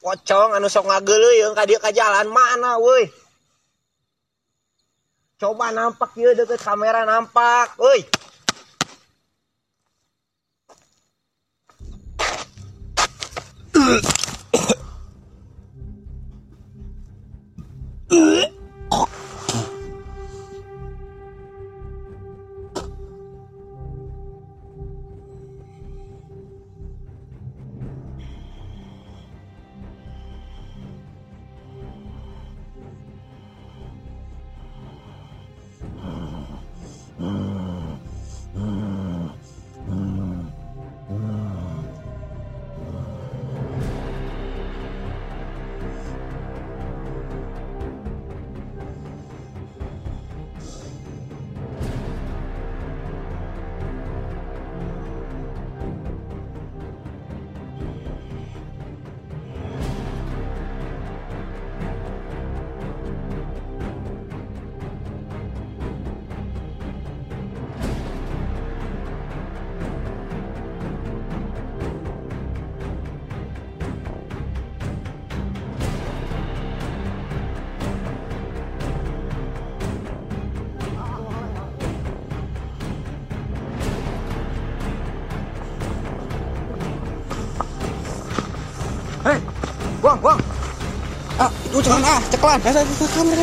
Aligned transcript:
pocong 0.00 0.56
anu 0.56 0.66
sok 0.72 0.88
ngageleung 0.88 1.52
ka 1.52 1.68
dieu 1.68 1.76
ka 1.76 1.92
jalan 1.92 2.28
mana 2.32 2.80
woi? 2.80 3.04
Coba 5.40 5.72
nampak 5.72 6.16
ieu 6.16 6.32
deket 6.32 6.60
kamera 6.60 7.04
nampak 7.04 7.76
woi? 7.76 8.00
Hei, 13.80 14.00
buang. 90.18 90.40
Ah, 91.38 91.50
itu 91.70 91.78
jangan 91.80 92.02
ah, 92.04 92.20
ceklan. 92.28 92.58
Ya, 92.64 92.70
ya, 92.82 93.06
kamera 93.14 93.42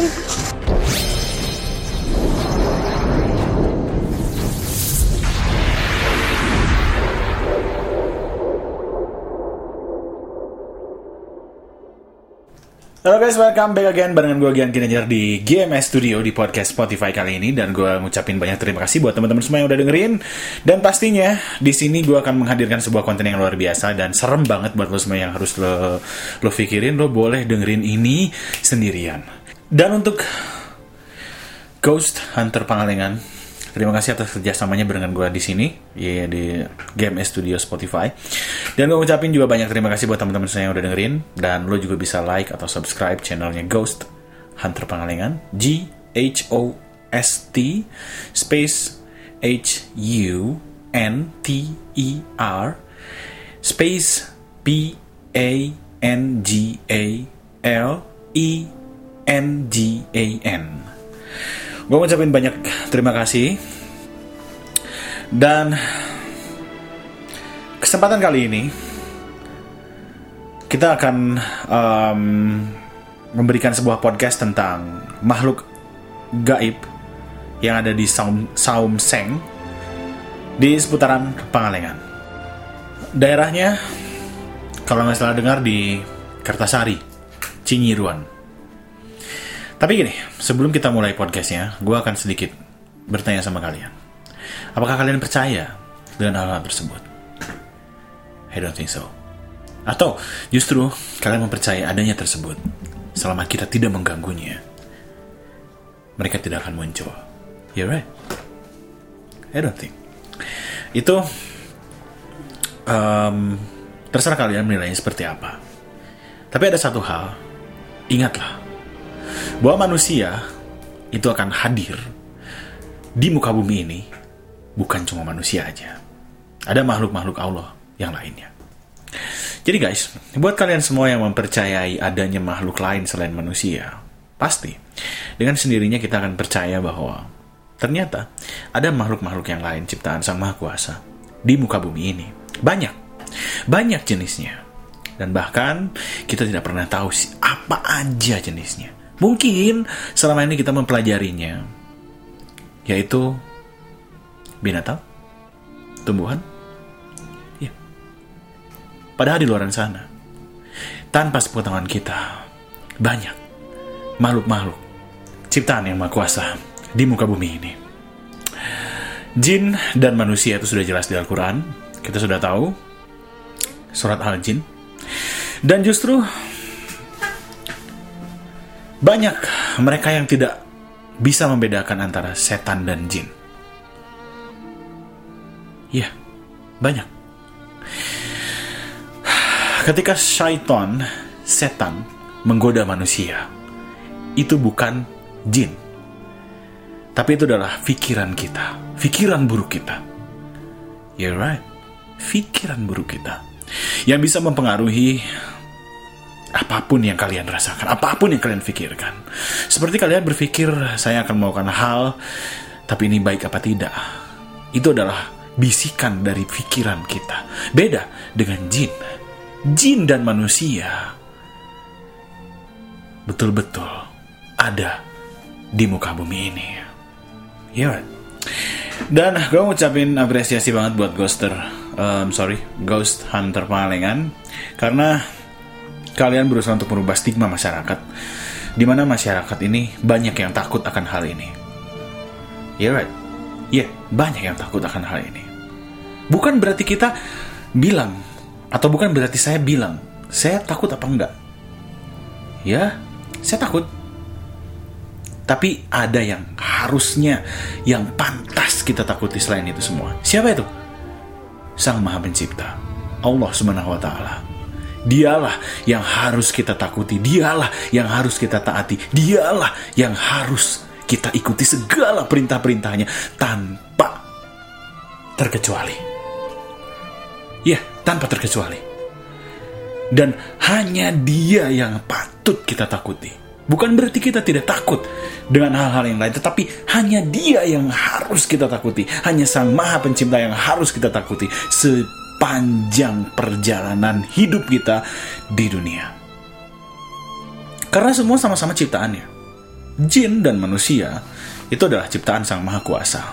Halo 13.07 13.23
guys, 13.23 13.39
welcome 13.39 13.71
back 13.71 13.87
again 13.95 14.11
barengan 14.11 14.35
gue 14.35 14.51
Gian 14.51 14.67
Kinejar 14.67 15.07
di 15.07 15.39
GMS 15.39 15.95
Studio 15.95 16.19
di 16.19 16.35
podcast 16.35 16.75
Spotify 16.75 17.15
kali 17.15 17.39
ini. 17.39 17.55
Dan 17.55 17.71
gue 17.71 17.87
ngucapin 18.03 18.35
banyak 18.35 18.59
terima 18.59 18.83
kasih 18.83 18.99
buat 18.99 19.15
teman-teman 19.15 19.39
semua 19.39 19.63
yang 19.63 19.71
udah 19.71 19.79
dengerin. 19.79 20.19
Dan 20.67 20.83
pastinya 20.83 21.39
di 21.63 21.71
sini 21.71 22.03
gue 22.03 22.19
akan 22.19 22.43
menghadirkan 22.43 22.83
sebuah 22.83 23.07
konten 23.07 23.23
yang 23.23 23.39
luar 23.39 23.55
biasa 23.55 23.95
dan 23.95 24.11
serem 24.11 24.43
banget 24.43 24.75
buat 24.75 24.91
lo 24.91 24.99
semua 24.99 25.23
yang 25.23 25.31
harus 25.31 25.55
lo 25.55 26.03
lo 26.43 26.49
pikirin. 26.51 26.99
Lo 26.99 27.07
boleh 27.07 27.47
dengerin 27.47 27.87
ini 27.87 28.27
sendirian. 28.59 29.23
Dan 29.71 30.03
untuk 30.03 30.19
Ghost 31.79 32.19
Hunter 32.35 32.67
Pangalengan 32.67 33.23
Terima 33.77 33.93
kasih 33.93 34.17
atas 34.17 34.33
kerjasamanya 34.33 34.89
barengan 34.89 35.13
gue 35.13 35.29
di 35.29 35.37
sini, 35.37 35.69
ya 35.93 36.25
di 36.25 36.65
GMS 36.97 37.29
Studio 37.29 37.61
Spotify. 37.61 38.09
Dan 38.73 38.89
gue 38.89 38.97
ucapin 38.97 39.29
juga 39.29 39.45
banyak 39.45 39.69
terima 39.69 39.93
kasih 39.93 40.09
buat 40.09 40.17
teman-teman 40.17 40.49
saya 40.49 40.65
yang 40.65 40.73
udah 40.73 40.81
dengerin. 40.81 41.13
Dan 41.37 41.69
lo 41.69 41.77
juga 41.77 41.93
bisa 41.93 42.25
like 42.25 42.49
atau 42.49 42.65
subscribe 42.65 43.21
channelnya 43.21 43.61
Ghost 43.69 44.09
Hunter 44.65 44.89
Pangalengan, 44.89 45.37
G 45.53 45.85
H 46.17 46.49
O 46.49 46.73
S 47.13 47.53
T 47.53 47.85
space 48.33 48.97
H 49.45 49.93
U 49.93 50.57
N 50.97 51.29
T 51.45 51.69
E 51.93 52.25
R 52.41 52.81
space 53.61 54.33
P 54.65 54.97
A 55.37 55.69
N 56.01 56.41
G 56.41 56.81
A 56.89 57.05
L 57.61 58.01
E 58.33 58.65
N 59.29 59.69
G 59.69 60.01
A 60.17 60.25
N. 60.41 60.65
Gue 61.87 61.97
ngucapin 62.03 62.35
banyak 62.35 62.51
terima 62.91 63.15
kasih 63.15 63.55
dan 65.31 65.71
kesempatan 67.79 68.19
kali 68.19 68.39
ini 68.51 68.63
kita 70.67 70.99
akan 70.99 71.15
um, 71.71 72.21
memberikan 73.31 73.71
sebuah 73.71 74.03
podcast 74.03 74.43
tentang 74.43 74.99
makhluk 75.23 75.63
gaib 76.43 76.75
yang 77.63 77.79
ada 77.79 77.95
di 77.95 78.03
Saum, 78.03 78.51
Saum 78.51 78.99
Seng 78.99 79.39
di 80.59 80.75
seputaran 80.75 81.31
Pangalengan. 81.55 81.95
Daerahnya 83.15 83.79
kalau 84.83 85.07
nggak 85.07 85.15
salah 85.15 85.39
dengar 85.39 85.63
di 85.63 86.03
Kertasari, 86.43 86.99
Cinyiruan. 87.63 88.36
Tapi 89.77 89.93
gini, 89.93 90.13
sebelum 90.41 90.73
kita 90.73 90.89
mulai 90.89 91.13
podcastnya, 91.13 91.77
gue 91.77 91.93
akan 91.93 92.17
sedikit 92.17 92.49
bertanya 93.05 93.45
sama 93.45 93.61
kalian. 93.61 93.93
Apakah 94.73 94.97
kalian 94.97 95.21
percaya 95.21 95.77
dengan 96.17 96.41
hal-hal 96.41 96.65
tersebut? 96.65 96.97
I 98.49 98.57
don't 98.57 98.73
think 98.73 98.89
so. 98.89 99.05
Atau 99.85 100.17
justru 100.49 100.89
kalian 101.21 101.45
mempercayai 101.45 101.85
adanya 101.85 102.17
tersebut 102.17 102.57
selama 103.13 103.45
kita 103.45 103.69
tidak 103.69 103.93
mengganggunya. 103.93 104.57
Mereka 106.17 106.41
tidak 106.41 106.65
akan 106.65 106.73
muncul. 106.73 107.13
Yeah 107.77 107.85
right? 107.85 108.07
I 109.53 109.61
don't 109.61 109.77
think. 109.77 109.93
Itu 110.89 111.21
um, 112.89 113.61
terserah 114.09 114.41
kalian 114.41 114.65
menilainya 114.65 114.97
seperti 114.97 115.21
apa. 115.21 115.61
Tapi 116.49 116.63
ada 116.65 116.81
satu 116.81 116.97
hal, 116.97 117.37
ingatlah 118.09 118.66
bahwa 119.57 119.89
manusia 119.89 120.45
itu 121.09 121.25
akan 121.25 121.49
hadir 121.49 121.97
di 123.17 123.33
muka 123.33 123.49
bumi 123.49 123.75
ini 123.81 124.01
bukan 124.77 125.01
cuma 125.01 125.25
manusia 125.25 125.65
aja. 125.65 125.97
Ada 126.67 126.85
makhluk-makhluk 126.85 127.37
Allah 127.41 127.73
yang 127.97 128.13
lainnya. 128.13 128.53
Jadi 129.65 129.77
guys, 129.81 130.13
buat 130.37 130.53
kalian 130.53 130.79
semua 130.79 131.09
yang 131.09 131.25
mempercayai 131.25 131.97
adanya 131.97 132.37
makhluk 132.37 132.77
lain 132.77 133.09
selain 133.09 133.33
manusia, 133.33 133.97
pasti 134.37 134.77
dengan 135.35 135.57
sendirinya 135.57 135.97
kita 135.97 136.21
akan 136.21 136.37
percaya 136.37 136.77
bahwa 136.77 137.25
ternyata 137.81 138.29
ada 138.71 138.93
makhluk-makhluk 138.93 139.47
yang 139.49 139.65
lain 139.65 139.89
ciptaan 139.89 140.21
Sang 140.21 140.37
Maha 140.37 140.53
Kuasa 140.55 141.01
di 141.41 141.57
muka 141.57 141.81
bumi 141.81 142.01
ini. 142.13 142.27
Banyak. 142.61 142.93
Banyak 143.65 144.01
jenisnya. 144.05 144.63
Dan 145.17 145.33
bahkan 145.33 145.89
kita 146.29 146.45
tidak 146.45 146.61
pernah 146.61 146.85
tahu 146.85 147.09
apa 147.41 147.81
aja 148.05 148.37
jenisnya. 148.37 148.96
Mungkin 149.17 149.89
selama 150.13 150.45
ini 150.45 150.53
kita 150.53 150.69
mempelajarinya, 150.69 151.65
yaitu 152.85 153.33
binatang, 154.61 155.01
tumbuhan, 156.05 156.37
ya. 157.57 157.73
Padahal 159.17 159.41
di 159.41 159.47
luar 159.49 159.65
sana, 159.73 160.05
tanpa 161.09 161.41
sepengetahuan 161.41 161.89
kita, 161.89 162.45
banyak 163.01 163.33
makhluk-makhluk 164.21 164.77
ciptaan 165.49 165.89
yang 165.89 165.97
maha 165.97 166.13
kuasa 166.13 166.45
di 166.93 167.03
muka 167.09 167.25
bumi 167.25 167.49
ini. 167.57 167.71
Jin 169.37 169.77
dan 169.93 170.17
manusia 170.17 170.57
itu 170.57 170.65
sudah 170.65 170.85
jelas 170.85 171.09
di 171.09 171.17
Al-Quran, 171.17 171.61
kita 172.01 172.17
sudah 172.17 172.37
tahu, 172.41 172.73
surat 173.93 174.21
Al-Jin. 174.21 174.61
Dan 175.61 175.81
justru 175.81 176.21
banyak 178.97 179.35
mereka 179.81 180.09
yang 180.13 180.25
tidak 180.25 180.61
bisa 181.17 181.49
membedakan 181.49 182.09
antara 182.09 182.33
setan 182.37 182.85
dan 182.85 183.09
jin. 183.09 183.25
Ya, 185.93 186.11
banyak. 186.81 187.07
Ketika 189.87 190.19
syaitan, 190.19 190.99
setan, 191.47 192.03
menggoda 192.43 192.83
manusia, 192.83 193.47
itu 194.35 194.59
bukan 194.59 195.07
jin. 195.47 195.71
Tapi 197.15 197.29
itu 197.33 197.49
adalah 197.49 197.81
pikiran 197.81 198.35
kita, 198.35 198.77
pikiran 198.99 199.47
buruk 199.47 199.79
kita. 199.79 200.03
You're 201.17 201.39
right, 201.39 201.63
pikiran 202.19 202.85
buruk 202.85 203.17
kita. 203.17 203.41
Yang 204.05 204.29
bisa 204.29 204.37
mempengaruhi 204.43 205.23
apa 206.57 206.89
pun 206.89 207.05
yang 207.05 207.13
kalian 207.13 207.45
rasakan, 207.45 207.93
apa 207.93 208.17
pun 208.17 208.33
yang 208.33 208.41
kalian 208.41 208.65
pikirkan. 208.65 209.13
Seperti 209.69 210.01
kalian 210.01 210.25
berpikir 210.25 210.69
saya 210.97 211.21
akan 211.21 211.35
melakukan 211.37 211.69
hal, 211.69 212.01
tapi 212.89 213.05
ini 213.05 213.21
baik 213.21 213.45
apa 213.45 213.61
tidak. 213.61 213.93
Itu 214.73 214.91
adalah 214.97 215.29
bisikan 215.53 216.25
dari 216.25 216.43
pikiran 216.45 217.05
kita. 217.05 217.45
Beda 217.73 218.33
dengan 218.33 218.65
jin. 218.67 218.89
Jin 219.73 220.09
dan 220.09 220.25
manusia 220.25 221.13
betul-betul 223.27 223.89
ada 224.55 225.03
di 225.67 225.85
muka 225.85 226.15
bumi 226.15 226.39
ini. 226.49 226.67
Ya. 227.75 227.99
Dan 229.11 229.37
gue 229.51 229.61
ngucapin 229.61 230.15
apresiasi 230.17 230.73
banget 230.73 230.97
buat 230.97 231.13
Ghoster, 231.13 231.53
um, 231.99 232.33
sorry, 232.33 232.57
Ghost 232.81 233.29
Hunter 233.29 233.69
Pangalengan, 233.69 234.33
karena 234.79 235.21
kalian 236.17 236.49
berusaha 236.49 236.73
untuk 236.73 236.89
merubah 236.89 237.13
stigma 237.13 237.45
masyarakat, 237.45 238.01
di 238.73 238.85
mana 238.89 239.05
masyarakat 239.05 239.57
ini 239.61 239.93
banyak 240.01 240.33
yang 240.33 240.49
takut 240.49 240.81
akan 240.81 241.05
hal 241.05 241.21
ini. 241.29 241.53
Ya, 242.81 242.89
yeah, 242.89 242.91
right. 242.97 243.11
Ya, 243.69 243.85
yeah, 243.85 243.89
banyak 244.09 244.41
yang 244.41 244.57
takut 244.57 244.81
akan 244.81 245.05
hal 245.05 245.21
ini. 245.21 245.45
Bukan 246.27 246.57
berarti 246.57 246.81
kita 246.81 247.13
bilang, 247.77 248.17
atau 248.73 248.89
bukan 248.89 249.13
berarti 249.13 249.37
saya 249.37 249.61
bilang, 249.61 250.01
saya 250.33 250.57
takut 250.65 250.89
apa 250.89 251.05
enggak. 251.05 251.33
Ya, 252.65 252.97
saya 253.45 253.61
takut. 253.61 253.85
Tapi 255.47 255.87
ada 255.87 256.19
yang 256.19 256.43
harusnya, 256.59 257.45
yang 257.87 258.03
pantas 258.19 258.83
kita 258.83 259.07
takuti 259.07 259.39
selain 259.39 259.69
itu 259.69 259.79
semua. 259.79 260.17
Siapa 260.19 260.51
itu? 260.51 260.65
Sang 261.77 262.03
Maha 262.03 262.19
Pencipta, 262.19 262.75
Allah 263.21 263.51
Subhanahu 263.53 263.95
wa 263.95 264.01
Ta'ala. 264.01 264.46
Dialah 265.07 265.55
yang 265.87 266.03
harus 266.03 266.51
kita 266.51 266.75
takuti, 266.75 267.15
dialah 267.23 267.71
yang 267.95 268.11
harus 268.11 268.35
kita 268.35 268.59
taati, 268.59 268.99
dialah 269.15 269.71
yang 269.95 270.11
harus 270.11 270.83
kita 271.07 271.31
ikuti 271.31 271.63
segala 271.63 272.27
perintah-perintahnya 272.27 273.07
tanpa 273.39 274.19
terkecuali. 275.39 275.95
Ya, 277.63 277.79
tanpa 278.03 278.27
terkecuali. 278.27 278.79
Dan 280.11 280.35
hanya 280.67 281.15
dia 281.15 281.71
yang 281.71 282.03
patut 282.03 282.67
kita 282.67 282.87
takuti. 282.87 283.31
Bukan 283.67 283.99
berarti 283.99 284.23
kita 284.23 284.39
tidak 284.39 284.63
takut 284.63 285.03
dengan 285.51 285.75
hal-hal 285.75 286.07
yang 286.07 286.19
lain, 286.23 286.31
tetapi 286.31 286.87
hanya 286.95 287.19
dia 287.27 287.67
yang 287.67 287.91
harus 287.91 288.47
kita 288.47 288.71
takuti. 288.71 289.03
Hanya 289.27 289.43
sang 289.43 289.75
maha 289.75 289.99
pencipta 289.99 290.39
yang 290.39 290.55
harus 290.55 290.95
kita 290.95 291.11
takuti. 291.11 291.51
Se 291.67 292.07
sepanjang 292.37 293.33
perjalanan 293.33 294.21
hidup 294.21 294.69
kita 294.69 295.01
di 295.49 295.65
dunia. 295.73 296.05
Karena 297.89 298.13
semua 298.13 298.37
sama-sama 298.37 298.77
ciptaannya. 298.77 299.25
Jin 300.05 300.45
dan 300.45 300.61
manusia 300.61 301.25
itu 301.73 301.81
adalah 301.89 302.05
ciptaan 302.05 302.45
Sang 302.45 302.61
Maha 302.61 302.85
Kuasa. 302.85 303.25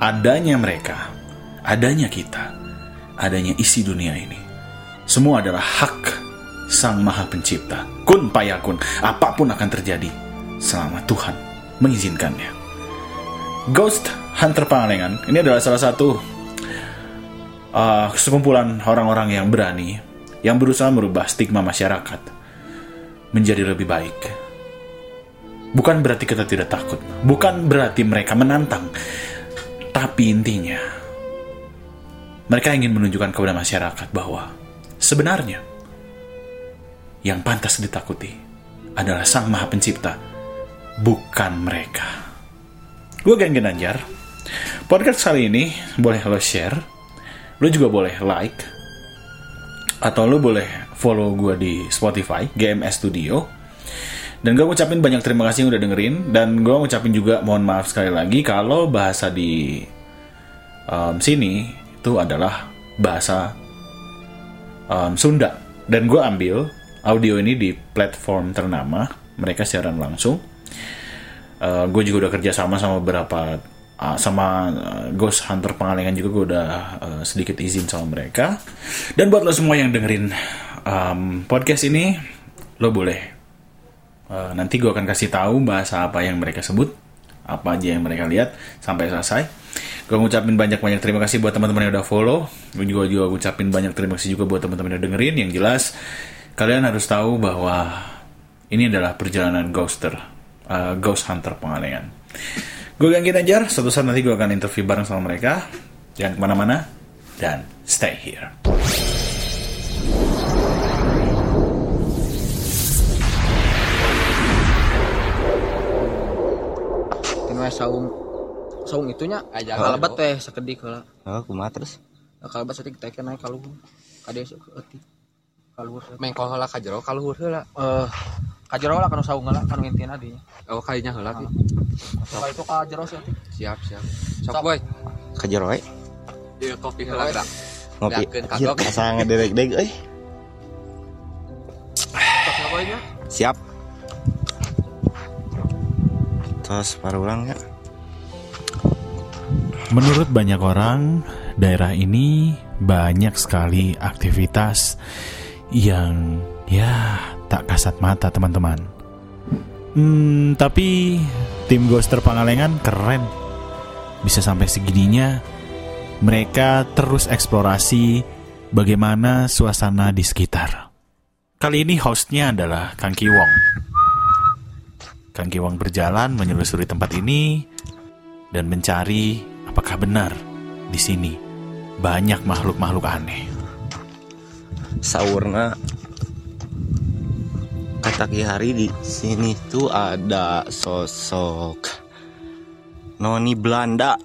Adanya 0.00 0.56
mereka, 0.56 1.12
adanya 1.60 2.08
kita, 2.08 2.56
adanya 3.20 3.52
isi 3.60 3.84
dunia 3.84 4.16
ini. 4.16 4.40
Semua 5.04 5.44
adalah 5.44 5.60
hak 5.60 6.08
Sang 6.72 7.04
Maha 7.04 7.28
Pencipta. 7.28 7.84
Kun 8.08 8.32
payakun, 8.32 8.80
apa 9.04 9.36
pun 9.36 9.52
akan 9.52 9.68
terjadi 9.68 10.08
selama 10.56 11.04
Tuhan 11.04 11.36
mengizinkannya. 11.84 12.56
Ghost 13.76 14.08
Hunter 14.40 14.64
Pangalengan 14.64 15.28
ini 15.28 15.44
adalah 15.44 15.60
salah 15.60 15.92
satu 15.92 16.37
uh, 17.72 18.08
sekumpulan 18.14 18.80
orang-orang 18.84 19.36
yang 19.36 19.48
berani 19.48 20.00
yang 20.40 20.56
berusaha 20.56 20.88
merubah 20.92 21.26
stigma 21.26 21.60
masyarakat 21.64 22.20
menjadi 23.34 23.62
lebih 23.74 23.84
baik. 23.84 24.18
Bukan 25.68 26.00
berarti 26.00 26.24
kita 26.24 26.48
tidak 26.48 26.72
takut, 26.72 26.96
bukan 27.26 27.68
berarti 27.68 28.00
mereka 28.00 28.32
menantang, 28.32 28.88
tapi 29.92 30.32
intinya 30.32 30.80
mereka 32.48 32.72
ingin 32.72 32.96
menunjukkan 32.96 33.36
kepada 33.36 33.52
masyarakat 33.52 34.08
bahwa 34.08 34.48
sebenarnya 34.96 35.60
yang 37.20 37.44
pantas 37.44 37.76
ditakuti 37.84 38.32
adalah 38.96 39.28
Sang 39.28 39.52
Maha 39.52 39.68
Pencipta, 39.68 40.16
bukan 41.04 41.52
mereka. 41.60 42.32
Gue 43.20 43.36
Geng 43.36 43.60
Anjar. 43.60 44.00
Podcast 44.88 45.20
kali 45.20 45.52
ini 45.52 45.68
boleh 46.00 46.24
lo 46.24 46.40
share 46.40 46.97
Lo 47.58 47.66
juga 47.66 47.90
boleh 47.90 48.14
like 48.22 48.60
atau 49.98 50.30
lo 50.30 50.38
boleh 50.38 50.94
follow 50.94 51.34
gue 51.34 51.54
di 51.58 51.74
Spotify 51.90 52.46
GMS 52.54 53.02
Studio. 53.02 53.46
Dan 54.38 54.54
gue 54.54 54.62
ngucapin 54.62 55.02
banyak 55.02 55.18
terima 55.18 55.50
kasih 55.50 55.66
yang 55.66 55.70
udah 55.74 55.82
dengerin 55.82 56.14
dan 56.30 56.62
gue 56.62 56.70
ngucapin 56.70 57.10
juga 57.10 57.42
mohon 57.42 57.66
maaf 57.66 57.90
sekali 57.90 58.14
lagi 58.14 58.46
kalau 58.46 58.86
bahasa 58.86 59.34
di 59.34 59.82
um, 60.86 61.18
sini 61.18 61.66
itu 61.98 62.14
adalah 62.22 62.70
bahasa 63.02 63.50
um, 64.86 65.18
Sunda 65.18 65.58
dan 65.90 66.06
gue 66.06 66.22
ambil 66.22 66.70
audio 67.02 67.42
ini 67.42 67.58
di 67.58 67.74
platform 67.74 68.54
ternama 68.54 69.10
mereka 69.34 69.66
siaran 69.66 69.98
langsung. 69.98 70.38
Uh, 71.58 71.90
gue 71.90 72.06
juga 72.06 72.26
udah 72.26 72.32
kerja 72.38 72.54
sama 72.54 72.78
sama 72.78 73.02
beberapa 73.02 73.58
uh, 73.98 74.16
sama 74.16 74.70
uh, 74.70 75.06
Ghost 75.12 75.44
Hunter 75.50 75.74
Pengalengan 75.74 76.14
juga 76.14 76.28
gue 76.30 76.44
udah 76.54 76.68
uh, 77.02 77.22
sedikit 77.26 77.58
izin 77.58 77.90
sama 77.90 78.18
mereka. 78.18 78.62
Dan 79.18 79.28
buat 79.28 79.42
lo 79.42 79.52
semua 79.52 79.76
yang 79.76 79.90
dengerin 79.90 80.30
um, 80.86 81.44
podcast 81.44 81.84
ini, 81.84 82.14
lo 82.78 82.94
boleh 82.94 83.20
uh, 84.30 84.52
nanti 84.54 84.78
gue 84.78 84.88
akan 84.88 85.04
kasih 85.04 85.28
tahu 85.28 85.60
bahasa 85.64 86.06
apa 86.06 86.22
yang 86.22 86.38
mereka 86.38 86.62
sebut, 86.62 86.94
apa 87.44 87.74
aja 87.74 87.96
yang 87.96 88.04
mereka 88.04 88.28
lihat 88.28 88.54
sampai 88.78 89.10
selesai. 89.10 89.42
Gue 90.08 90.16
ngucapin 90.16 90.56
banyak-banyak 90.56 91.00
terima 91.04 91.20
kasih 91.20 91.36
buat 91.44 91.52
teman-teman 91.52 91.88
yang 91.88 91.92
udah 92.00 92.06
follow. 92.06 92.48
Gue 92.72 92.88
juga 92.88 93.04
juga 93.04 93.28
ngucapin 93.28 93.68
banyak 93.68 93.92
terima 93.92 94.16
kasih 94.16 94.38
juga 94.38 94.48
buat 94.48 94.60
teman-teman 94.64 94.96
yang 94.96 95.02
dengerin. 95.04 95.34
Yang 95.36 95.50
jelas 95.60 95.82
kalian 96.56 96.88
harus 96.88 97.04
tahu 97.04 97.36
bahwa 97.36 98.08
ini 98.72 98.88
adalah 98.88 99.16
perjalanan 99.20 99.68
Ghoster, 99.68 100.16
uh, 100.68 100.96
Ghost 100.96 101.28
Hunter 101.28 101.56
Pengalengan. 101.60 102.08
Gue 102.98 103.14
Ganggi 103.14 103.30
Najar, 103.30 103.70
suatu 103.70 103.94
saat 103.94 104.10
nanti 104.10 104.26
gue 104.26 104.34
akan 104.34 104.58
interview 104.58 104.82
bareng 104.82 105.06
sama 105.06 105.30
mereka. 105.30 105.62
Jangan 106.18 106.34
ke 106.34 106.40
mana-mana, 106.42 106.82
dan 107.38 107.62
stay 107.86 108.10
here. 108.18 108.50
Ini 117.46 117.70
saung. 117.70 118.10
Saung 118.82 119.06
itunya 119.06 119.46
aja 119.54 119.78
kalau 119.78 120.02
bet 120.02 120.18
teh 120.18 120.34
sekedik 120.42 120.82
kalau. 120.82 121.06
Oh 121.22 121.46
kumaha 121.46 121.70
terus? 121.70 122.02
Kalau 122.42 122.66
bet 122.66 122.82
sekedik 122.82 122.98
teh 122.98 123.14
naik 123.22 123.38
kalau 123.38 123.62
kade 124.26 124.42
euti 124.42 124.58
kalau 124.58 124.82
mengkol 126.18 126.50
heula 126.50 126.66
ka 126.66 126.82
jero 126.82 126.98
kalau 126.98 127.30
heula. 127.34 127.62
Eh 127.78 128.06
kajero 128.68 129.00
lah 129.00 129.08
kan 129.08 129.24
saung 129.24 129.48
lah 129.48 129.64
kan 129.64 129.80
intinya 129.80 130.12
adinya 130.12 130.36
oh 130.68 130.82
kayaknya 130.84 131.16
lah 131.24 131.32
uh. 131.40 131.48
Kalau 132.28 132.46
itu 132.50 132.62
kajero 132.66 133.04
sih. 133.08 133.20
Siap 133.56 133.78
siap. 133.86 134.02
Sok 134.44 134.60
boy. 134.60 134.78
Kajero 135.38 135.72
eh. 135.72 135.80
Iya 136.60 136.74
kopi 136.76 137.06
heula 137.08 137.30
dak 137.32 137.46
ngopi. 138.02 138.24
Kagok 138.44 138.82
asa 138.84 139.16
ngedeg-deg 139.16 139.70
euy 139.78 139.88
siap. 143.32 143.56
Terus 146.66 147.00
parulang 147.00 147.48
ya. 147.48 147.56
Menurut 149.88 150.28
banyak 150.28 150.60
orang, 150.60 151.24
daerah 151.56 151.96
ini 151.96 152.52
banyak 152.76 153.32
sekali 153.40 153.96
aktivitas 153.96 155.00
yang 155.72 156.40
ya 156.68 157.20
tak 157.48 157.68
kasat 157.68 157.96
mata 158.00 158.28
teman-teman. 158.32 158.78
Hmm, 159.96 160.54
tapi 160.54 161.18
tim 161.66 161.88
Ghoster 161.88 162.20
Pangalengan 162.20 162.78
keren. 162.84 163.24
Bisa 164.22 164.44
sampai 164.44 164.68
segininya. 164.68 165.40
Mereka 166.18 166.98
terus 166.98 167.30
eksplorasi 167.30 168.26
bagaimana 168.74 169.46
suasana 169.46 170.10
di 170.10 170.26
sekitar. 170.26 170.90
Kali 171.58 171.82
ini 171.82 171.98
hostnya 171.98 172.54
adalah 172.54 172.94
Kang 172.94 173.14
Kiwong. 173.14 173.52
Kang 175.34 175.50
Kiwong 175.50 175.78
berjalan 175.78 176.34
menyelusuri 176.34 176.86
tempat 176.86 177.14
ini 177.14 177.62
dan 178.50 178.66
mencari 178.66 179.38
apakah 179.70 179.98
benar 179.98 180.34
di 180.90 180.98
sini 180.98 181.32
banyak 181.98 182.46
makhluk-makhluk 182.46 183.06
aneh. 183.06 183.47
Saurna. 184.98 185.78
Kata 188.02 188.26
Hari 188.26 188.70
di 188.74 188.88
sini 189.04 189.54
tuh 189.70 189.86
ada 189.90 190.66
sosok 190.66 191.86
noni 193.22 193.54
Belanda. 193.54 194.18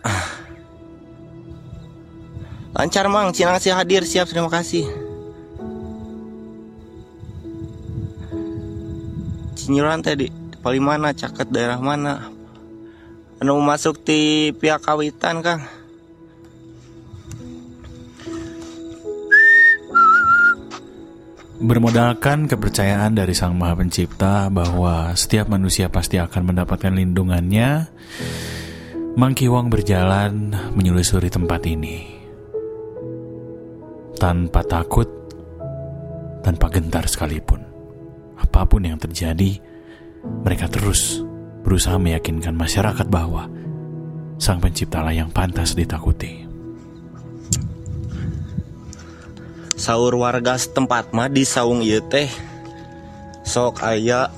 Lancar 2.73 3.05
mang, 3.05 3.29
Cina 3.37 3.53
kasih 3.53 3.77
hadir. 3.77 4.01
Siap 4.01 4.33
terima 4.33 4.49
kasih. 4.49 4.89
Cinjuran 9.53 10.01
tadi 10.01 10.33
paling 10.65 10.81
mana 10.81 11.13
caket 11.13 11.53
daerah 11.53 11.77
mana? 11.77 12.33
Anu 13.37 13.61
masuk 13.61 14.01
di 14.01 14.49
pihak 14.57 14.81
kawitan 14.81 15.45
kang 15.45 15.61
Bermodalkan 21.63 22.51
kepercayaan 22.51 23.15
dari 23.15 23.31
Sang 23.31 23.55
Maha 23.55 23.79
Pencipta 23.79 24.51
bahwa 24.51 25.15
setiap 25.15 25.47
manusia 25.47 25.87
pasti 25.87 26.19
akan 26.19 26.51
mendapatkan 26.51 26.91
lindungannya, 26.91 27.87
Mangki 29.15 29.47
Wong 29.47 29.71
berjalan 29.71 30.51
menyelusuri 30.75 31.31
tempat 31.31 31.63
ini. 31.63 32.19
Tanpa 34.19 34.59
takut, 34.67 35.07
tanpa 36.43 36.67
gentar 36.67 37.07
sekalipun. 37.07 37.63
Apa 38.35 38.67
pun 38.67 38.83
yang 38.83 38.99
terjadi, 38.99 39.55
mereka 40.43 40.67
terus 40.67 41.23
berusaha 41.63 41.95
meyakinkan 41.95 42.59
masyarakat 42.59 43.07
bahwa 43.07 43.47
Sang 44.35 44.59
Penciptalah 44.59 45.15
yang 45.15 45.31
pantas 45.31 45.79
ditakuti. 45.79 46.52
Sahur 49.83 50.15
warga 50.15 50.55
setempat 50.55 51.11
mah 51.11 51.27
di 51.27 51.43
saung 51.43 51.83
ieu 51.83 51.99
teh. 51.99 52.31
Sok 53.43 53.83
aya 53.83 54.31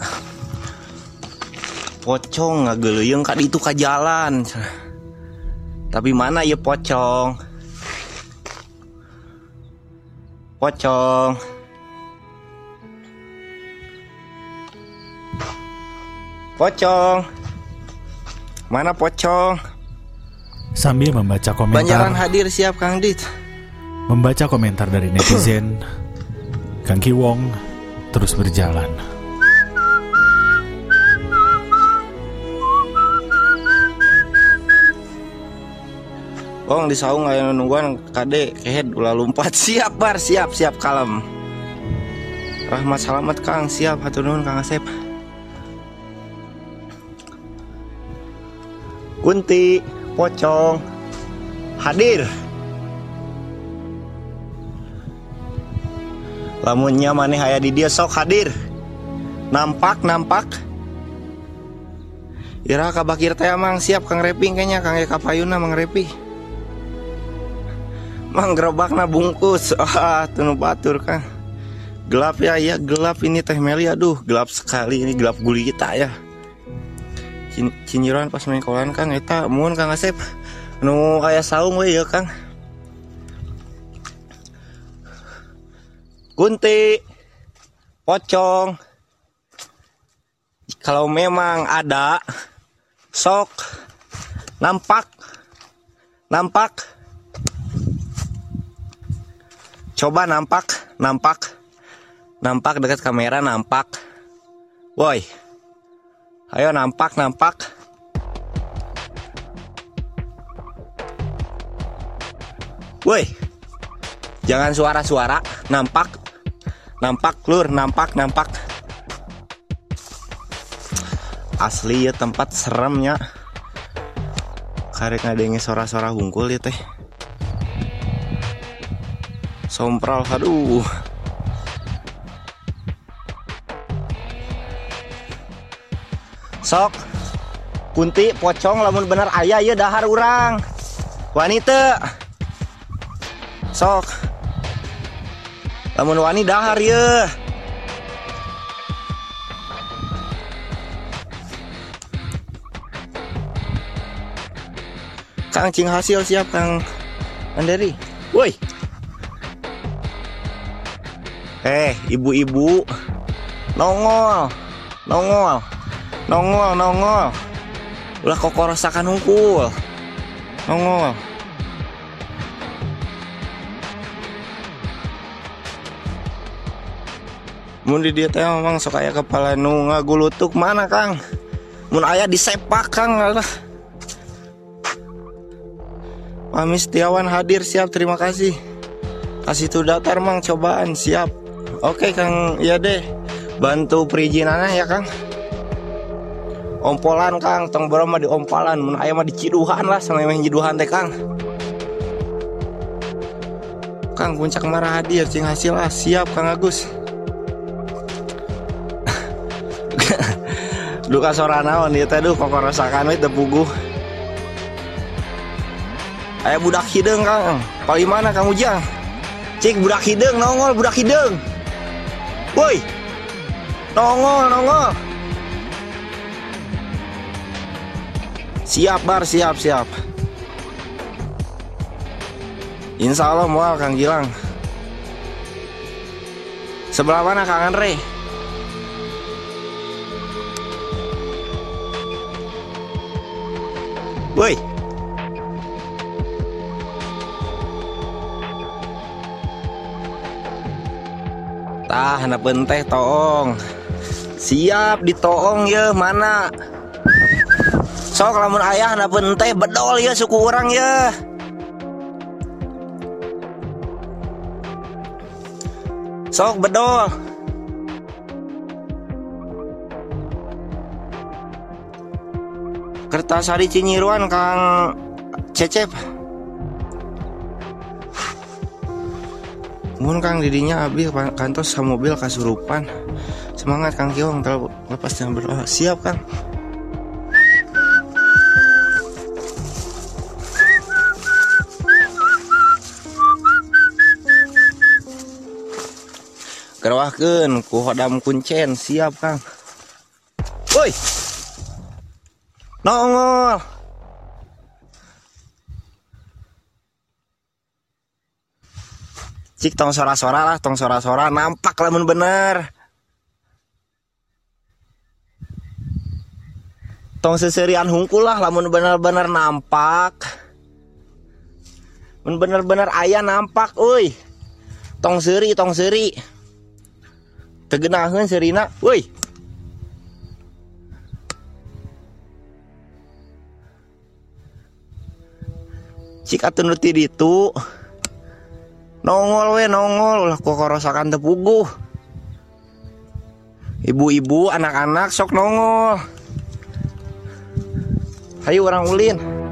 pocong 2.02 2.66
ngageleung 2.66 3.22
ka 3.22 3.38
ditu 3.38 3.62
ka 3.62 3.70
jalan. 3.70 4.42
Tapi 5.94 6.10
mana 6.18 6.42
ya 6.42 6.58
pocong? 6.58 7.38
Pocong. 10.58 11.38
Pocong. 16.58 17.18
Mana 18.74 18.98
pocong? 18.98 19.62
Sambil 20.74 21.14
membaca 21.14 21.54
komentar. 21.54 21.86
Banjaran 21.86 22.18
hadir 22.18 22.50
siap 22.50 22.82
Kang 22.82 22.98
Dit 22.98 23.22
Membaca 24.06 24.46
komentar 24.46 24.86
dari 24.86 25.10
netizen, 25.10 25.82
Kang 26.86 27.02
Ki 27.02 27.10
Wong 27.10 27.50
terus 28.14 28.38
berjalan. 28.38 28.86
Bong 36.70 36.86
di 36.86 36.94
saung 36.94 37.26
aya 37.26 37.50
nungguan 37.50 37.98
kade 38.14 38.54
kehed 38.62 38.94
ulah 38.94 39.18
lompat 39.18 39.58
siap 39.66 39.98
bar 39.98 40.22
siap 40.22 40.54
siap 40.54 40.78
kalem. 40.78 41.26
Rahmat 42.70 43.02
selamat 43.02 43.38
Kang 43.42 43.66
siap 43.66 44.06
hatur 44.06 44.22
nuhun 44.22 44.46
Kang 44.46 44.62
Asep. 44.62 44.86
Kunti 49.26 49.82
pocong 50.14 50.78
hadir. 51.82 52.45
Lamunnya 56.66 57.14
maneh 57.14 57.38
aya 57.38 57.62
di 57.62 57.70
dia 57.70 57.86
sok 57.86 58.18
hadir. 58.18 58.50
Nampak 59.54 60.02
nampak. 60.02 60.50
Ira 62.66 62.90
kabakir 62.90 63.38
teh 63.38 63.54
mang 63.54 63.78
siap 63.78 64.10
Kang 64.10 64.26
Reping 64.26 64.58
kayaknya 64.58 64.82
Kang 64.82 64.98
Eka 64.98 65.22
Payuna 65.22 65.62
Mang 65.62 65.78
Repi. 65.78 66.10
Mang 68.34 68.58
gerobakna 68.58 69.06
bungkus. 69.06 69.78
Ah, 69.78 70.26
tunu 70.26 70.58
batur 70.58 70.98
Kang. 71.06 71.22
Gelap 72.10 72.42
ya, 72.42 72.58
ya 72.58 72.82
gelap 72.82 73.22
ini 73.22 73.46
Teh 73.46 73.58
Meli 73.58 73.86
aduh, 73.86 74.22
gelap 74.26 74.50
sekali 74.50 75.06
ini 75.06 75.14
gelap 75.14 75.38
gulita 75.42 75.94
ya. 75.94 76.10
Cin 77.54 77.70
pas 78.34 78.44
main 78.50 78.62
kolan 78.66 78.90
Kang 78.90 79.14
eta 79.14 79.46
mun 79.46 79.78
Kang 79.78 79.94
Asep. 79.94 80.18
Nu 80.82 81.22
aya 81.22 81.46
saung 81.46 81.78
we 81.78 81.94
ya 81.94 82.02
Kang. 82.02 82.26
Kunti, 86.36 87.00
pocong. 88.04 88.75
Kalau 90.84 91.08
memang 91.08 91.63
ada, 91.63 92.20
sok, 93.08 93.48
nampak, 94.60 95.08
nampak. 96.27 96.84
Coba 99.96 100.27
nampak, 100.27 100.92
nampak, 101.00 101.56
nampak 102.44 102.84
dekat 102.84 103.00
kamera 103.00 103.39
nampak. 103.39 103.96
Woi, 105.00 105.24
ayo 106.51 106.75
nampak, 106.75 107.15
nampak. 107.15 107.63
Woi, 113.08 113.24
jangan 114.44 114.75
suara-suara, 114.75 115.39
nampak, 115.72 116.25
nampak 117.06 117.38
lur 117.46 117.70
nampak 117.70 118.18
nampak. 118.18 118.50
Asli 121.62 122.10
ya 122.10 122.14
tempat 122.18 122.50
seremnya 122.50 123.14
karek 124.90 125.22
ngadenge 125.22 125.62
sora-sora 125.62 126.10
hungkul 126.10 126.50
ya 126.50 126.58
teh. 126.58 126.74
Sompral 129.70 130.26
aduh. 130.34 130.82
Sok 136.66 136.90
kunti 137.94 138.34
pocong 138.34 138.82
lamun 138.82 139.06
bener 139.06 139.30
ayah 139.38 139.62
ya 139.62 139.78
dahar 139.78 140.10
urang. 140.10 140.58
Wanita. 141.38 142.02
Sok 143.70 144.25
lamun 145.96 146.20
wani 146.20 146.44
dahar 146.44 146.75
ya 146.75 147.32
Kang 155.56 155.72
Cing 155.72 155.88
hasil 155.88 156.20
siap 156.20 156.52
Kang 156.52 156.84
Anderi. 157.56 157.96
Woi. 158.36 158.52
Eh 161.64 161.96
ibu-ibu. 162.12 162.84
Nongol. 163.80 164.52
Nongol. 165.08 165.64
Nongol 166.28 166.75
Nongol. 166.75 167.32
Ulah 168.28 168.36
kok 168.36 168.52
rasakan 168.52 169.16
hungkul 169.16 169.72
Nongol 170.68 171.16
Mun 177.96 178.04
di 178.04 178.12
dia 178.12 178.28
teh 178.28 178.44
memang 178.44 178.75
sok 178.75 179.00
aya 179.00 179.16
kepala 179.16 179.56
nu 179.56 179.88
ngagulutuk 179.88 180.52
mana 180.52 180.84
Kang? 180.84 181.16
Mun 181.88 182.04
aya 182.04 182.28
disepak 182.28 182.92
Kang 182.92 183.16
lah. 183.16 183.50
Pami 186.52 186.75
Setiawan 186.75 187.24
hadir 187.24 187.64
siap 187.64 187.88
terima 187.96 188.20
kasih. 188.20 188.52
Kasih 189.48 189.72
tuh 189.72 189.88
datar 189.88 190.20
mang 190.20 190.44
cobaan 190.44 190.92
siap. 190.92 191.32
Oke 191.80 192.12
Kang 192.12 192.60
ya 192.60 192.75
deh. 192.75 193.00
Bantu 193.64 194.04
perizinannya 194.04 194.75
ya 194.75 194.84
Kang. 194.84 195.08
Ompolan 196.84 197.40
Kang, 197.40 197.72
tong 197.72 197.88
boro 197.88 198.04
mah 198.04 198.20
di 198.20 198.28
ompalan, 198.28 198.75
mun 198.75 199.00
aya 199.00 199.16
mah 199.16 199.24
di 199.24 199.32
ciduhan 199.32 199.88
lah 199.88 200.04
sama 200.04 200.20
yang 200.20 200.44
ciduhan 200.44 200.75
teh 200.75 200.84
Kang. 200.84 201.16
Kang 204.20 204.36
puncak 204.36 204.68
marah 204.68 205.00
hadir 205.00 205.24
cing 205.32 205.48
hasil 205.48 205.72
lah 205.72 205.88
siap 205.88 206.28
Kang 206.36 206.52
Agus. 206.52 207.05
Duka 211.06 211.30
sorana 211.30 211.86
on 211.86 211.94
ieu 211.94 212.10
teh 212.10 212.18
duh 212.18 212.34
pokok 212.34 212.66
rasakan 212.66 213.14
we 213.14 213.16
teu 213.18 213.30
puguh. 213.30 213.70
Aya 216.42 216.58
budak 216.58 216.86
hideung 216.90 217.22
Kang. 217.22 217.62
Pali 217.86 218.06
mana 218.06 218.34
Kang 218.34 218.50
Ujang? 218.50 218.82
Cik 219.62 219.78
budak 219.82 220.02
hideung 220.02 220.42
nongol 220.42 220.74
budak 220.74 220.98
hideung. 220.98 221.38
Woi. 222.58 222.82
Nongol 223.94 224.50
nongol. 224.50 224.90
Siap 228.66 229.02
bar 229.06 229.22
siap 229.22 229.58
siap. 229.62 229.86
Insya 232.98 233.30
Allah 233.30 233.46
mual 233.46 233.78
Kang 233.78 233.94
Gilang. 233.94 234.26
Sebelah 236.90 237.22
mana 237.22 237.46
Kang 237.46 237.70
Andre? 237.70 238.15
Tah, 252.25 252.34
na 252.34 252.41
teh 252.41 252.82
tong. 252.89 253.53
siap 254.41 255.05
ditoong 255.05 255.70
ya 255.70 255.94
mana? 255.94 256.50
Sok 258.17 258.41
lamun 258.41 258.65
ayah 258.65 258.98
napun 258.98 259.38
teh 259.38 259.53
bedol 259.53 260.01
ya 260.01 260.10
suku 260.10 260.34
orang 260.34 260.74
ya. 260.74 261.13
Sok 266.34 266.65
bedol. 266.65 267.13
Kertasari 273.13 273.70
Cinyiruan 273.70 274.25
Kang 274.34 274.98
Cecep 275.53 275.94
Mun 280.06 280.22
Kang 280.22 280.38
didinya 280.38 280.86
abi 280.86 281.10
kantos 281.10 281.74
sama 281.74 281.98
mobil 281.98 282.14
kasurupan. 282.14 282.86
Semangat 283.58 283.98
Kang 283.98 284.14
Kiong 284.14 284.46
lepas 284.86 285.10
jangan 285.10 285.34
berdoa 285.34 285.66
Siap 285.66 285.98
Kang. 286.06 286.22
Gerwahkeun 296.86 297.66
ku 297.66 297.82
hodam 297.82 298.22
kuncen. 298.22 298.78
Siap 298.78 299.18
Kang. 299.18 299.42
Woi! 300.78 300.94
Nongol 302.86 303.58
Cik 309.66 309.74
tong 309.74 309.90
sora-sora 309.90 310.46
lah, 310.46 310.62
tong 310.62 310.78
sora-sora 310.78 311.34
nampak 311.34 311.74
lamun 311.82 312.06
bener. 312.06 312.70
Tong 317.18 317.34
seserian 317.42 317.90
hungkul 317.90 318.30
lah 318.30 318.38
lamun 318.38 318.70
bener-bener 318.70 319.26
nampak. 319.26 320.22
Mun 322.22 322.38
bener-bener 322.38 322.94
ayah 322.94 323.26
nampak, 323.26 323.74
uy. 323.74 324.14
Tong 325.02 325.18
seri, 325.18 325.58
tong 325.58 325.74
seri. 325.74 326.14
Tegenaheun 327.66 328.30
serina, 328.30 328.70
uy. 328.86 329.02
Cik 336.22 336.54
atun 336.54 336.70
nuti 336.70 336.94
ditu 336.94 337.50
nongol 339.06 339.56
we 339.56 339.70
nongol. 339.70 340.34
Lah 340.34 340.38
kok 340.42 340.58
korosakan 340.58 341.14
tepuguh. 341.14 341.70
Ibu-ibu 343.86 344.50
anak-anak 344.50 345.14
sok 345.14 345.32
nongol. 345.32 346.02
Ayo 348.46 348.66
orang 348.66 348.86
ulin 348.90 349.45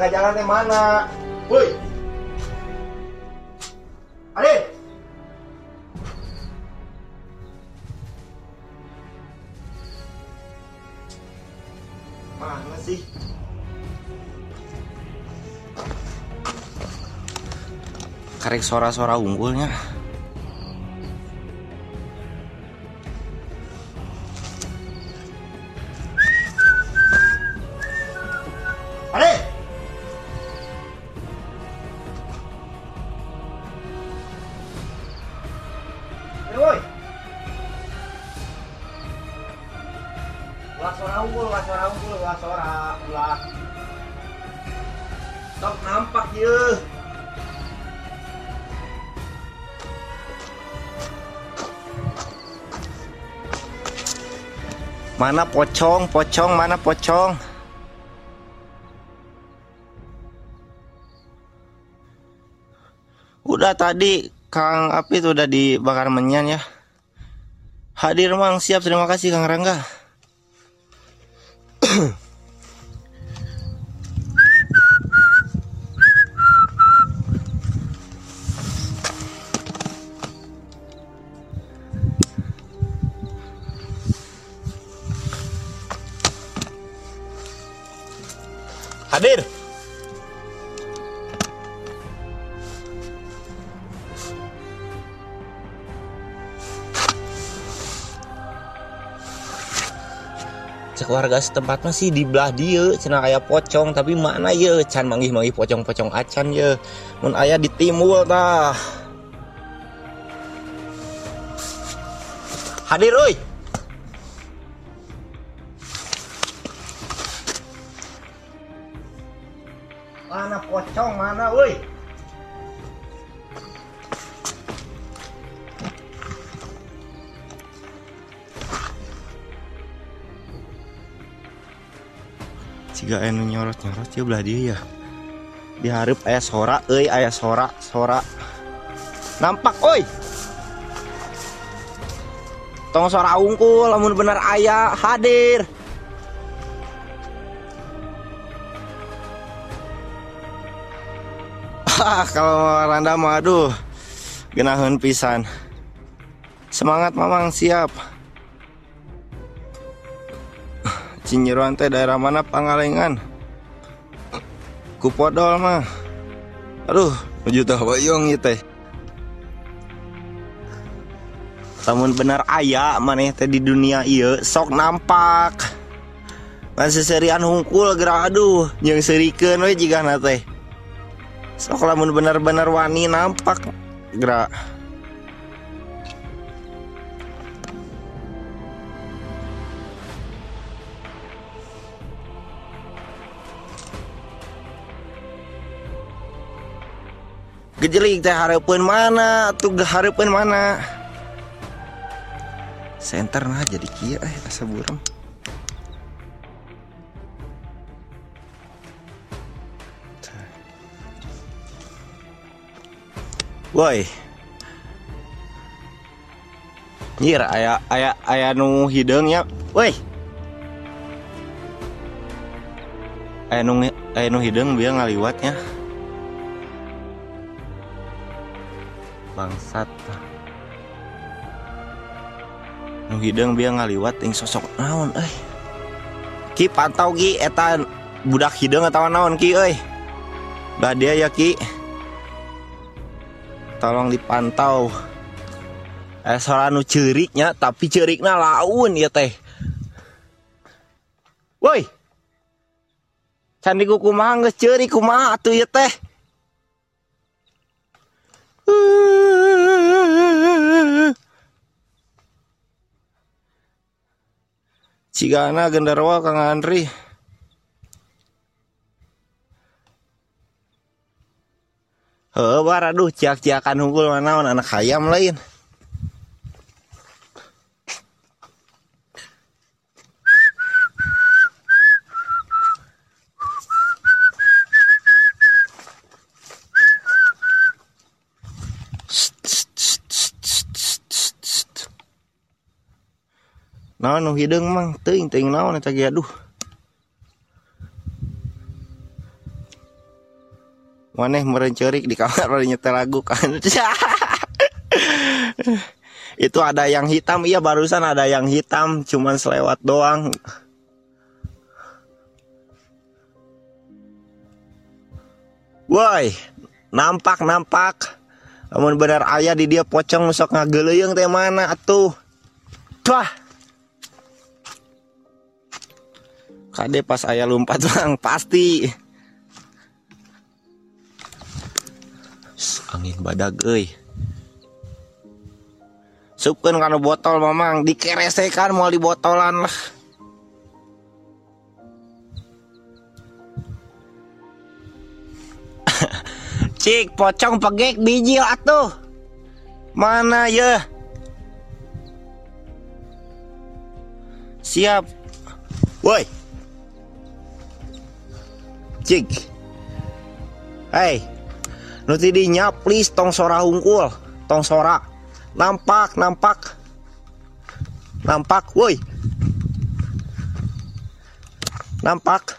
ka 0.00 0.08
jalan 0.08 0.32
teh 0.32 0.46
mana? 0.48 1.04
Woi. 1.52 1.76
Hadir. 4.32 4.60
Mana 12.40 12.76
sih? 12.80 13.04
Karek 18.40 18.64
suara-suara 18.64 19.20
unggulnya. 19.20 19.68
Mana 55.30 55.46
pocong, 55.46 56.10
pocong, 56.10 56.58
mana 56.58 56.74
pocong? 56.74 57.38
Udah 63.46 63.70
tadi 63.78 64.26
Kang 64.50 64.90
Api 64.90 65.22
tuh 65.22 65.30
udah 65.30 65.46
dibakar 65.46 66.10
menyan 66.10 66.58
ya. 66.58 66.60
Hadir 67.94 68.34
Mang, 68.34 68.58
siap 68.58 68.82
terima 68.82 69.06
kasih 69.06 69.30
Kang 69.30 69.46
Rangga. 69.46 69.86
Cek 89.20 89.36
warga 101.04 101.36
setempat 101.36 101.84
masih 101.84 102.08
di 102.08 102.24
belah 102.24 102.48
dia 102.48 102.96
cenah 102.96 103.20
aya 103.20 103.36
pocong 103.44 103.92
tapi 103.92 104.16
mana 104.16 104.56
ye 104.56 104.80
can 104.88 105.04
manggih-manggih 105.04 105.52
pocong-pocong 105.52 106.08
acan 106.16 106.56
ye. 106.56 106.80
Mun 107.20 107.36
aya 107.36 107.60
di 107.60 107.68
timbul 107.76 108.24
tah 108.24 108.72
hadir 112.88 113.12
euy 113.12 113.49
mana 120.30 120.62
pocong 120.62 121.18
mana 121.18 121.50
woi. 121.50 121.74
Jika 132.94 133.26
anu 133.26 133.42
nyorot 133.42 133.74
nyorot 133.82 134.10
ya 134.14 134.22
belah 134.22 134.42
dia 134.46 134.58
ya. 134.70 134.78
Diharap 135.82 136.22
ayah 136.30 136.42
sora 136.44 136.76
euy 136.86 137.10
ayah 137.10 137.34
sora 137.34 137.66
sora. 137.82 138.22
Nampak 139.42 139.74
oi. 139.82 140.06
Tong 142.94 143.10
sora 143.10 143.34
unggul 143.34 143.90
lamun 143.90 144.14
bener 144.14 144.38
ayah 144.54 144.94
hadir 144.94 145.66
Ah, 152.00 152.24
kalau 152.24 152.88
Randa 152.88 153.12
mah 153.12 153.44
aduh 153.44 153.68
Genaheun 154.56 154.96
pisan. 154.96 155.44
Semangat 156.72 157.12
Mamang 157.12 157.52
siap. 157.52 157.92
Cinyeruan 161.28 161.76
teh 161.76 161.92
daerah 161.92 162.16
mana 162.16 162.40
Pangalengan? 162.40 163.20
Kupodol 164.96 165.60
mah. 165.60 165.84
Aduh, 166.88 167.12
menuju 167.44 167.68
teh 167.68 167.76
boyong 167.76 168.32
ieu 168.32 168.40
teh. 168.40 168.56
Namun 171.84 172.16
benar 172.16 172.48
aya 172.48 172.96
maneh 172.96 173.28
teh 173.36 173.44
di 173.44 173.60
dunia 173.60 174.08
ieu 174.08 174.40
sok 174.40 174.72
nampak. 174.72 175.68
Masih 176.80 177.04
serian 177.04 177.44
hungkul 177.44 177.92
gerak 177.92 178.32
aduh, 178.32 178.72
jeung 178.80 179.04
serikeun 179.04 179.60
we 179.60 179.76
jigana 179.76 180.16
teh. 180.16 180.40
Sok 181.60 181.84
lamun 181.84 182.16
benar-benar 182.16 182.72
wani 182.72 183.04
nampak. 183.04 183.60
Gerak. 184.16 184.48
Gejelik 197.80 198.24
teh 198.24 198.32
hareupeun 198.32 198.80
mana 198.80 199.52
tuh 199.52 199.76
hareupeun 199.76 200.32
mana? 200.32 200.80
Center 202.96 203.44
nah 203.44 203.64
jadi 203.68 203.88
kia 204.00 204.16
eh 204.20 204.34
asa 204.48 204.64
buram 204.68 205.00
Woi 213.80 214.04
Nyir 217.16 217.40
aya 217.40 217.80
aya 217.88 218.12
aya 218.28 218.52
nu 218.52 218.84
hideung 218.92 219.28
ya. 219.28 219.44
Woi. 219.72 219.92
Aya 223.48 223.64
nu 223.64 223.80
aya 224.12 224.28
nu 224.28 224.40
hideung 224.44 224.76
bieu 224.76 224.92
ngaliwatnya 224.92 225.56
bangsat. 229.32 229.88
Nu 233.08 233.16
hideung 233.16 233.56
biar 233.56 233.80
ngaliwat 233.80 234.20
ting 234.20 234.36
sosok 234.36 234.64
naon 234.76 235.08
euy? 235.16 235.32
Ki 236.52 236.68
pantau 236.68 237.16
ki 237.16 237.40
eta 237.40 237.80
budak 238.28 238.52
hideung 238.60 238.84
atawa 238.84 239.08
naon 239.08 239.40
ki 239.40 239.56
euy? 239.56 239.72
Dia 240.80 241.16
ya 241.16 241.28
ki 241.32 241.79
tolong 243.80 244.12
dipantau. 244.12 244.92
Eh 246.20 246.36
nu 246.68 246.84
ceuriknya 246.84 247.56
tapi 247.56 247.88
ceurikna 247.88 248.36
laun 248.36 248.92
ya 248.92 249.08
teh. 249.08 249.32
Woi. 251.64 251.88
Candi 253.60 253.84
kumaha 253.88 254.44
geus 254.44 254.56
ceurik 254.56 254.92
kumaha 254.92 255.36
atuh 255.36 255.56
ya 255.56 255.64
teh. 255.64 255.92
Cigana 265.12 265.68
gendarwa 265.68 266.20
Kang 266.24 266.40
Andri. 266.40 266.88
Heuh 272.30 272.62
bar 272.62 272.86
aduh 272.86 273.10
ciak-ciakan 273.10 273.82
hungkul 273.82 274.06
manaon 274.06 274.46
anak 274.46 274.70
hayam 274.70 275.10
lain. 275.10 275.34
Naon 293.98 294.22
nu 294.22 294.38
hideung 294.38 294.70
mang 294.70 294.94
teuing 295.02 295.26
teuing 295.28 295.50
naon 295.50 295.76
eta 295.76 295.90
ge 295.90 296.08
aduh. 296.08 296.49
Maneh 301.20 301.44
meureun 301.44 301.76
ceurik 301.76 302.08
di 302.08 302.16
kamar 302.16 302.48
nyetel 302.64 302.96
lagu 302.96 303.20
kan. 303.20 303.60
Itu 306.40 306.64
ada 306.64 306.88
yang 306.88 307.04
hitam, 307.04 307.44
iya 307.44 307.60
barusan 307.60 308.00
ada 308.00 308.24
yang 308.24 308.48
hitam, 308.48 309.04
cuman 309.04 309.36
selewat 309.36 309.76
doang. 309.84 310.32
Woi, 315.84 316.32
nampak 316.88 317.44
nampak. 317.44 318.16
Namun 318.72 318.96
benar 318.96 319.26
ayah 319.36 319.52
di 319.52 319.68
dia 319.68 319.84
pocong 319.84 320.32
sok 320.32 320.56
ngageleung 320.56 321.12
teh 321.12 321.28
mana 321.28 321.76
atuh. 321.76 322.16
Tuh. 323.04 323.28
Kade 326.70 327.02
pas 327.02 327.20
ayah 327.28 327.44
lompat 327.44 327.82
bang 327.82 328.14
pasti. 328.24 328.86
Angin 332.90 333.14
badag 333.22 333.54
euy. 333.62 333.86
Supkeun 336.34 336.82
kana 336.82 336.98
botol 336.98 337.38
mamang 337.38 337.86
dikeresekan 337.86 338.74
mau 338.74 338.90
di 338.90 338.98
botolan 338.98 339.62
lah. 339.62 339.76
Cik 346.82 347.14
pocong 347.14 347.62
pegek 347.62 348.02
biji 348.02 348.42
atuh. 348.42 348.90
Mana 349.94 350.50
ya? 350.50 350.82
Siap. 354.66 355.04
Woi. 356.02 356.24
Cik. 359.06 359.26
Hei. 360.90 361.39
Nu 362.10 362.18
tidinya 362.18 362.74
please 362.74 363.14
tong 363.14 363.30
sora 363.30 363.62
hungkul, 363.62 364.10
tong 364.50 364.66
sora. 364.66 364.98
Nampak, 365.54 366.18
nampak. 366.18 366.74
Nampak, 368.26 368.74
woi. 368.74 368.98
Nampak. 372.02 372.58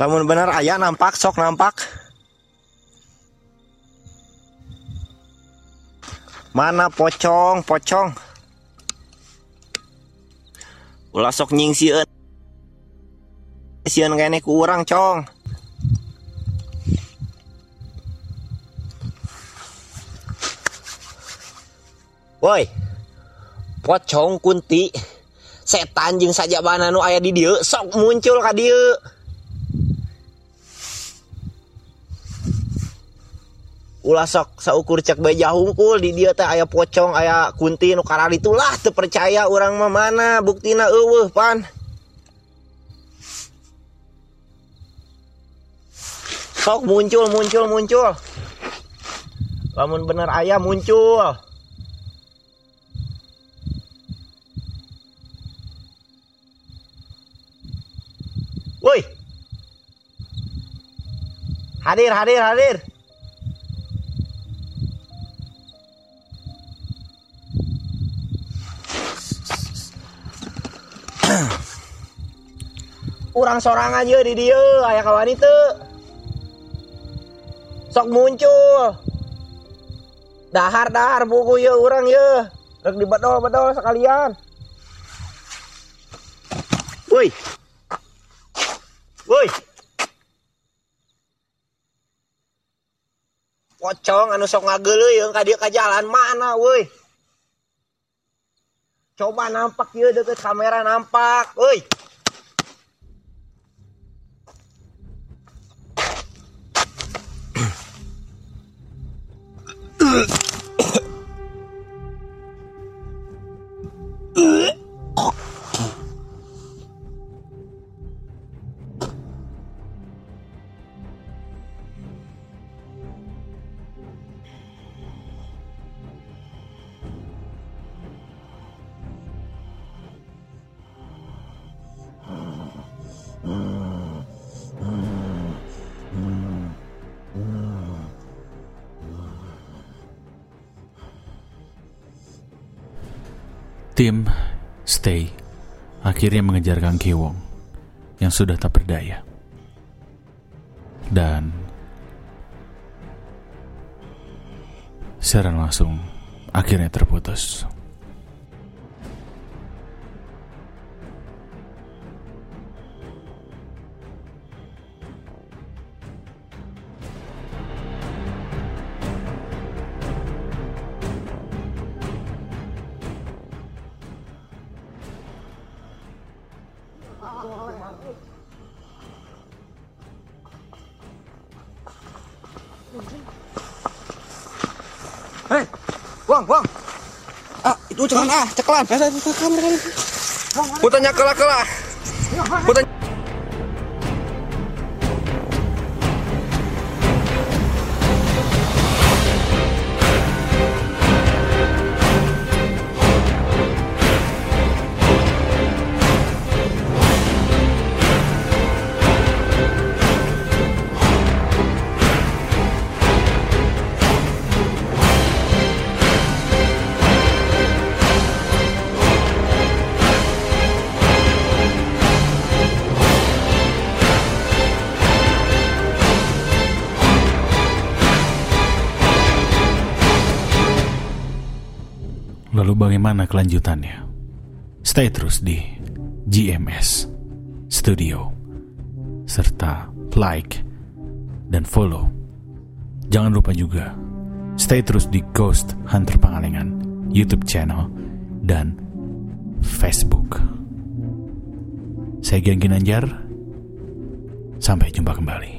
Lamun 0.00 0.24
bener 0.24 0.48
ayah 0.56 0.80
nampak, 0.80 1.20
sok 1.20 1.36
nampak. 1.36 1.84
Mana 6.56 6.88
pocong, 6.88 7.60
pocong. 7.60 8.08
Ulah 11.12 11.28
sok 11.28 11.52
nying 11.52 11.76
sieun. 11.76 12.08
Sieun 13.84 14.16
kene 14.16 14.40
ku 14.40 14.64
cong. 14.64 15.28
Woi. 22.38 22.64
Pocong 23.82 24.38
kunti. 24.38 24.90
Setan 25.68 26.16
jeung 26.16 26.32
saja 26.32 26.64
bana 26.64 26.88
nu 26.88 27.04
aya 27.04 27.20
di 27.20 27.34
dieu 27.34 27.60
sok 27.60 27.92
muncul 27.92 28.40
ka 28.40 28.56
dieu. 28.56 28.96
ulah 34.08 34.24
sok 34.24 34.56
saukur 34.56 35.04
cek 35.04 35.20
beja 35.20 35.52
hungkul 35.52 36.00
di 36.00 36.16
dia 36.16 36.32
teh 36.32 36.46
aya 36.46 36.64
pocong 36.64 37.12
aya 37.12 37.52
kunti 37.52 37.92
nu 37.92 38.00
karar 38.00 38.32
itulah 38.32 38.72
teu 38.80 38.88
percaya 38.88 39.44
orang 39.44 39.76
mah 39.76 39.92
mana 39.92 40.40
buktina 40.40 40.88
eueuh 40.88 41.28
pan 41.28 41.60
sok 46.56 46.88
muncul 46.88 47.28
muncul 47.28 47.64
muncul 47.68 48.16
lamun 49.76 50.08
bener 50.08 50.32
aya 50.32 50.56
muncul 50.56 51.36
Woi 58.78 59.00
Hadir 61.82 62.12
hadir 62.12 62.40
hadir 62.42 62.76
Urang 73.38 73.62
sorang 73.62 73.94
aja 73.94 74.18
di 74.26 74.34
dia 74.34 74.58
ayah 74.90 75.04
kawan 75.06 75.30
itu 75.30 75.56
sok 77.94 78.10
muncul 78.10 78.98
Dahar 80.48 80.88
dahar 80.88 81.28
buku 81.28 81.60
ya 81.60 81.76
orang 81.76 82.08
ya. 82.08 82.48
Rek 82.80 82.96
di 82.96 83.04
bedol 83.04 83.44
bedol 83.44 83.76
sekalian. 83.76 84.32
Woi. 87.12 87.28
Pocong 93.88 94.36
anu 94.36 94.44
sok 94.44 94.68
ngageuleuy 94.68 95.16
ka 95.32 95.40
dieu 95.48 95.56
ka 95.56 95.72
jalan 95.72 96.04
mana 96.04 96.60
woi. 96.60 96.84
Coba 99.16 99.48
nampak 99.48 99.96
ya 99.96 100.12
deket 100.12 100.36
kamera 100.36 100.84
nampak, 100.84 101.56
woi. 101.56 101.80
Tim 143.98 144.30
Stay 144.86 145.26
akhirnya 146.06 146.38
mengejar 146.38 146.78
Kang 146.78 147.02
Kiwong 147.02 147.34
yang 148.22 148.30
sudah 148.30 148.54
tak 148.54 148.78
berdaya. 148.78 149.26
Dan 151.10 151.50
secara 155.18 155.50
langsung 155.50 155.98
akhirnya 156.54 156.86
terputus. 156.94 157.66
Wang, 186.38 186.46
Wang. 186.46 186.66
Ah, 187.66 187.74
itu 187.90 188.06
cekan 188.06 188.30
ah, 188.30 188.46
cekelan. 188.54 188.86
Putanya 190.78 191.10
kela 191.10 191.34
kela. 191.34 191.66
Lalu 232.68 232.84
bagaimana 232.84 233.24
kelanjutannya? 233.24 234.04
Stay 234.84 235.08
terus 235.08 235.40
di 235.40 235.56
GMS 236.28 237.08
Studio 237.64 238.28
serta 239.24 239.88
like 240.12 240.60
dan 241.48 241.64
follow. 241.64 242.12
Jangan 243.08 243.32
lupa 243.32 243.56
juga 243.56 243.96
stay 244.60 244.84
terus 244.84 245.08
di 245.08 245.24
Ghost 245.32 245.80
Hunter 245.88 246.20
Pangalengan 246.20 246.68
YouTube 247.08 247.48
channel 247.48 247.88
dan 248.44 248.76
Facebook. 249.64 250.36
Saya 252.20 252.44
Gen 252.44 252.60
Ginanjar. 252.60 253.08
Sampai 254.60 254.92
jumpa 254.92 255.16
kembali. 255.16 255.57